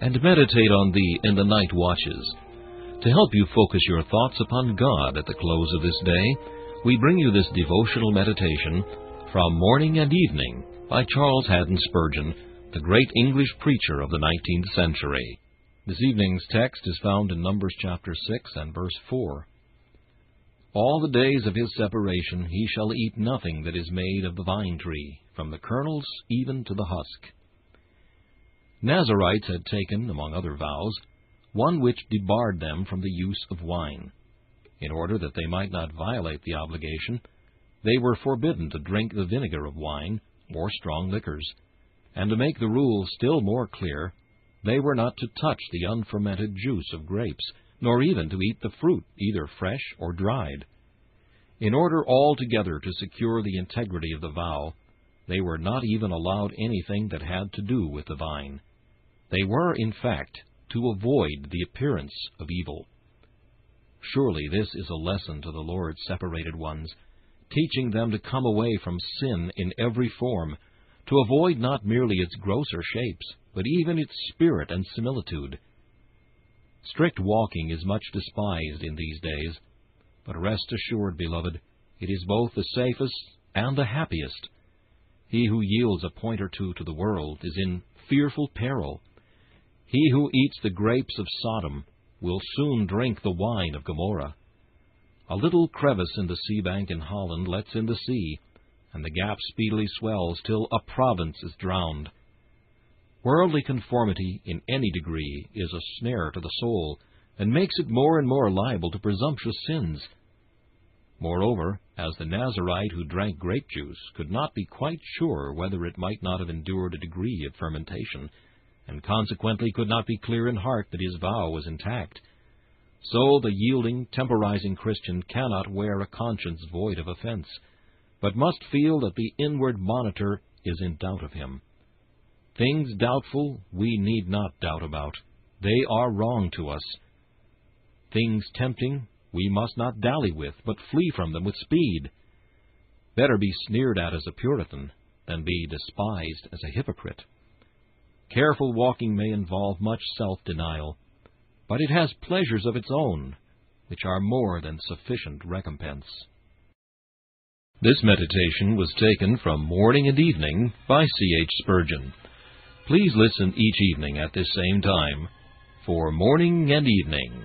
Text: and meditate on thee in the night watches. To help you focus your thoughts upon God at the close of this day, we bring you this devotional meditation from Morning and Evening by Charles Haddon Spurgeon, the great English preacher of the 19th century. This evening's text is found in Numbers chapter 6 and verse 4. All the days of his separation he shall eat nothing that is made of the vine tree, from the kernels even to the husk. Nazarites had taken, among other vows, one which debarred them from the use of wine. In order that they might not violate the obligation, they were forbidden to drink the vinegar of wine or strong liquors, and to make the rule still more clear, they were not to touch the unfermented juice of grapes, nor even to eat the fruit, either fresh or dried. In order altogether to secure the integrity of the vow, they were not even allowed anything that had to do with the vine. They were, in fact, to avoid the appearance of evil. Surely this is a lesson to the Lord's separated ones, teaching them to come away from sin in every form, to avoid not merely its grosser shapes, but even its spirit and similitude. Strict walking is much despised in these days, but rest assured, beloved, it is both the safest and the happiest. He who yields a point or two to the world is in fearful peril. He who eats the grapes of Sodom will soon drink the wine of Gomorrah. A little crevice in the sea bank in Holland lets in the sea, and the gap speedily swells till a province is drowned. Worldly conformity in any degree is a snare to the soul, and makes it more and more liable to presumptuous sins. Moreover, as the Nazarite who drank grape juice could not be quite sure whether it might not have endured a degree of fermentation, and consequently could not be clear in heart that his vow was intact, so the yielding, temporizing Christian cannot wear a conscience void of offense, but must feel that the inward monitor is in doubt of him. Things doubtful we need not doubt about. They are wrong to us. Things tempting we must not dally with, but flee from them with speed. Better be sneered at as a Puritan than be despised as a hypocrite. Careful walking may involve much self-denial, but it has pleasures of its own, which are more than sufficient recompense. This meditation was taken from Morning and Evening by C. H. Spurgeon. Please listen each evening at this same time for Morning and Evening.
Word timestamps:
and 0.00 0.22
meditate 0.22 0.70
on 0.70 0.92
thee 0.92 1.20
in 1.24 1.34
the 1.34 1.44
night 1.44 1.72
watches. 1.72 2.34
To 3.02 3.10
help 3.10 3.30
you 3.32 3.46
focus 3.54 3.80
your 3.88 4.02
thoughts 4.04 4.40
upon 4.40 4.76
God 4.76 5.16
at 5.16 5.26
the 5.26 5.34
close 5.34 5.72
of 5.76 5.82
this 5.82 6.00
day, 6.04 6.36
we 6.84 6.96
bring 6.96 7.18
you 7.18 7.32
this 7.32 7.48
devotional 7.54 8.12
meditation 8.12 8.84
from 9.32 9.58
Morning 9.58 9.98
and 9.98 10.12
Evening 10.12 10.64
by 10.88 11.04
Charles 11.04 11.46
Haddon 11.46 11.78
Spurgeon, 11.88 12.34
the 12.72 12.80
great 12.80 13.10
English 13.16 13.48
preacher 13.60 14.00
of 14.00 14.10
the 14.10 14.18
19th 14.18 14.74
century. 14.74 15.40
This 15.86 16.00
evening's 16.02 16.44
text 16.50 16.82
is 16.84 17.00
found 17.02 17.32
in 17.32 17.42
Numbers 17.42 17.74
chapter 17.80 18.14
6 18.14 18.50
and 18.56 18.74
verse 18.74 18.96
4. 19.10 19.46
All 20.74 21.00
the 21.00 21.18
days 21.18 21.46
of 21.46 21.54
his 21.54 21.74
separation 21.76 22.46
he 22.48 22.68
shall 22.74 22.92
eat 22.94 23.16
nothing 23.16 23.62
that 23.64 23.76
is 23.76 23.90
made 23.90 24.24
of 24.24 24.36
the 24.36 24.44
vine 24.44 24.78
tree, 24.78 25.20
from 25.34 25.50
the 25.50 25.58
kernels 25.58 26.04
even 26.30 26.62
to 26.64 26.74
the 26.74 26.84
husk. 26.84 27.32
Nazarites 28.80 29.48
had 29.48 29.66
taken, 29.66 30.08
among 30.08 30.34
other 30.34 30.54
vows, 30.54 30.94
one 31.52 31.80
which 31.80 32.06
debarred 32.10 32.60
them 32.60 32.84
from 32.84 33.00
the 33.00 33.10
use 33.10 33.44
of 33.50 33.60
wine. 33.60 34.12
In 34.80 34.92
order 34.92 35.18
that 35.18 35.34
they 35.34 35.46
might 35.46 35.72
not 35.72 35.92
violate 35.94 36.42
the 36.42 36.54
obligation, 36.54 37.20
they 37.82 37.98
were 37.98 38.14
forbidden 38.14 38.70
to 38.70 38.78
drink 38.78 39.12
the 39.12 39.24
vinegar 39.24 39.64
of 39.64 39.74
wine 39.74 40.20
or 40.54 40.70
strong 40.70 41.10
liquors, 41.10 41.44
and 42.14 42.30
to 42.30 42.36
make 42.36 42.60
the 42.60 42.68
rule 42.68 43.04
still 43.08 43.40
more 43.40 43.66
clear, 43.66 44.12
they 44.64 44.78
were 44.78 44.94
not 44.94 45.16
to 45.16 45.28
touch 45.40 45.60
the 45.72 45.82
unfermented 45.82 46.54
juice 46.54 46.92
of 46.92 47.04
grapes, 47.04 47.52
nor 47.80 48.00
even 48.00 48.30
to 48.30 48.40
eat 48.40 48.60
the 48.60 48.70
fruit, 48.80 49.04
either 49.18 49.48
fresh 49.58 49.82
or 49.98 50.12
dried. 50.12 50.64
In 51.58 51.74
order 51.74 52.06
altogether 52.06 52.78
to 52.78 52.92
secure 52.92 53.42
the 53.42 53.58
integrity 53.58 54.12
of 54.12 54.20
the 54.20 54.30
vow, 54.30 54.72
they 55.26 55.40
were 55.40 55.58
not 55.58 55.82
even 55.84 56.12
allowed 56.12 56.54
anything 56.56 57.08
that 57.08 57.22
had 57.22 57.52
to 57.54 57.62
do 57.62 57.88
with 57.88 58.06
the 58.06 58.14
vine. 58.14 58.60
They 59.30 59.44
were, 59.44 59.74
in 59.74 59.92
fact, 59.92 60.38
to 60.70 60.90
avoid 60.90 61.50
the 61.50 61.62
appearance 61.62 62.14
of 62.40 62.50
evil. 62.50 62.86
Surely 64.00 64.48
this 64.50 64.68
is 64.74 64.88
a 64.88 64.94
lesson 64.94 65.42
to 65.42 65.52
the 65.52 65.60
Lord's 65.60 66.02
separated 66.06 66.56
ones, 66.56 66.94
teaching 67.50 67.90
them 67.90 68.10
to 68.10 68.18
come 68.18 68.46
away 68.46 68.76
from 68.82 68.98
sin 69.20 69.52
in 69.56 69.72
every 69.78 70.08
form, 70.08 70.56
to 71.06 71.20
avoid 71.20 71.58
not 71.58 71.84
merely 71.84 72.16
its 72.16 72.34
grosser 72.36 72.82
shapes, 72.82 73.34
but 73.54 73.66
even 73.66 73.98
its 73.98 74.14
spirit 74.28 74.70
and 74.70 74.86
similitude. 74.94 75.58
Strict 76.84 77.18
walking 77.18 77.70
is 77.70 77.84
much 77.84 78.04
despised 78.12 78.82
in 78.82 78.94
these 78.94 79.20
days, 79.20 79.58
but 80.24 80.38
rest 80.38 80.72
assured, 80.72 81.16
beloved, 81.16 81.60
it 82.00 82.10
is 82.10 82.24
both 82.26 82.54
the 82.54 82.62
safest 82.62 83.14
and 83.54 83.76
the 83.76 83.84
happiest. 83.84 84.48
He 85.26 85.46
who 85.46 85.60
yields 85.60 86.04
a 86.04 86.10
point 86.10 86.40
or 86.40 86.48
two 86.48 86.72
to 86.74 86.84
the 86.84 86.94
world 86.94 87.40
is 87.42 87.56
in 87.56 87.82
fearful 88.08 88.48
peril. 88.54 89.02
He 89.90 90.10
who 90.10 90.30
eats 90.34 90.60
the 90.62 90.68
grapes 90.68 91.18
of 91.18 91.26
Sodom 91.40 91.86
will 92.20 92.42
soon 92.56 92.84
drink 92.84 93.22
the 93.22 93.30
wine 93.30 93.74
of 93.74 93.84
Gomorrah. 93.84 94.34
A 95.30 95.36
little 95.36 95.66
crevice 95.66 96.14
in 96.18 96.26
the 96.26 96.36
sea 96.36 96.60
bank 96.60 96.90
in 96.90 97.00
Holland 97.00 97.48
lets 97.48 97.74
in 97.74 97.86
the 97.86 97.96
sea, 97.96 98.38
and 98.92 99.02
the 99.02 99.10
gap 99.10 99.38
speedily 99.40 99.86
swells 99.98 100.42
till 100.44 100.68
a 100.70 100.80
province 100.80 101.42
is 101.42 101.54
drowned. 101.58 102.10
Worldly 103.22 103.62
conformity 103.62 104.42
in 104.44 104.60
any 104.68 104.90
degree 104.90 105.48
is 105.54 105.72
a 105.72 105.80
snare 105.98 106.32
to 106.32 106.40
the 106.40 106.52
soul, 106.60 106.98
and 107.38 107.50
makes 107.50 107.78
it 107.78 107.88
more 107.88 108.18
and 108.18 108.28
more 108.28 108.50
liable 108.50 108.90
to 108.90 108.98
presumptuous 108.98 109.56
sins. 109.66 110.06
Moreover, 111.18 111.80
as 111.96 112.14
the 112.18 112.26
Nazarite 112.26 112.92
who 112.92 113.04
drank 113.04 113.38
grape 113.38 113.68
juice 113.70 114.10
could 114.14 114.30
not 114.30 114.52
be 114.52 114.66
quite 114.66 115.00
sure 115.18 115.54
whether 115.54 115.86
it 115.86 115.96
might 115.96 116.22
not 116.22 116.40
have 116.40 116.50
endured 116.50 116.92
a 116.92 116.98
degree 116.98 117.46
of 117.46 117.56
fermentation, 117.56 118.28
and 118.88 119.02
consequently 119.02 119.70
could 119.72 119.88
not 119.88 120.06
be 120.06 120.18
clear 120.18 120.48
in 120.48 120.56
heart 120.56 120.88
that 120.90 121.00
his 121.00 121.16
vow 121.20 121.50
was 121.50 121.66
intact, 121.66 122.20
so 123.02 123.38
the 123.40 123.52
yielding, 123.52 124.06
temporizing 124.12 124.74
Christian 124.74 125.22
cannot 125.22 125.70
wear 125.70 126.00
a 126.00 126.06
conscience 126.06 126.60
void 126.72 126.98
of 126.98 127.06
offense, 127.06 127.46
but 128.20 128.34
must 128.34 128.64
feel 128.72 129.00
that 129.00 129.14
the 129.14 129.32
inward 129.38 129.78
monitor 129.78 130.42
is 130.64 130.80
in 130.80 130.96
doubt 130.96 131.22
of 131.22 131.32
him. 131.32 131.62
Things 132.56 132.94
doubtful 132.96 133.60
we 133.72 133.96
need 133.98 134.28
not 134.28 134.58
doubt 134.60 134.82
about. 134.82 135.14
They 135.62 135.84
are 135.88 136.10
wrong 136.10 136.50
to 136.56 136.70
us. 136.70 136.82
Things 138.12 138.44
tempting 138.56 139.06
we 139.32 139.48
must 139.48 139.76
not 139.76 140.00
dally 140.00 140.32
with, 140.32 140.54
but 140.64 140.76
flee 140.90 141.10
from 141.14 141.32
them 141.32 141.44
with 141.44 141.54
speed. 141.56 142.10
Better 143.14 143.38
be 143.38 143.52
sneered 143.66 143.98
at 143.98 144.14
as 144.14 144.26
a 144.26 144.32
Puritan 144.32 144.90
than 145.26 145.44
be 145.44 145.66
despised 145.68 146.48
as 146.52 146.60
a 146.64 146.74
hypocrite. 146.74 147.22
Careful 148.30 148.74
walking 148.74 149.16
may 149.16 149.30
involve 149.30 149.80
much 149.80 150.00
self-denial, 150.16 150.98
but 151.68 151.80
it 151.80 151.90
has 151.90 152.12
pleasures 152.22 152.66
of 152.66 152.76
its 152.76 152.88
own, 152.90 153.36
which 153.88 154.00
are 154.04 154.20
more 154.20 154.60
than 154.60 154.78
sufficient 154.82 155.42
recompense. 155.44 156.04
This 157.80 158.02
meditation 158.02 158.76
was 158.76 158.92
taken 158.98 159.38
from 159.38 159.64
Morning 159.64 160.08
and 160.08 160.18
Evening 160.18 160.72
by 160.86 161.04
C. 161.04 161.38
H. 161.42 161.50
Spurgeon. 161.62 162.12
Please 162.86 163.12
listen 163.14 163.54
each 163.56 163.80
evening 163.94 164.18
at 164.18 164.32
this 164.34 164.48
same 164.54 164.82
time 164.82 165.28
for 165.86 166.10
Morning 166.10 166.72
and 166.72 166.86
Evening. 166.86 167.44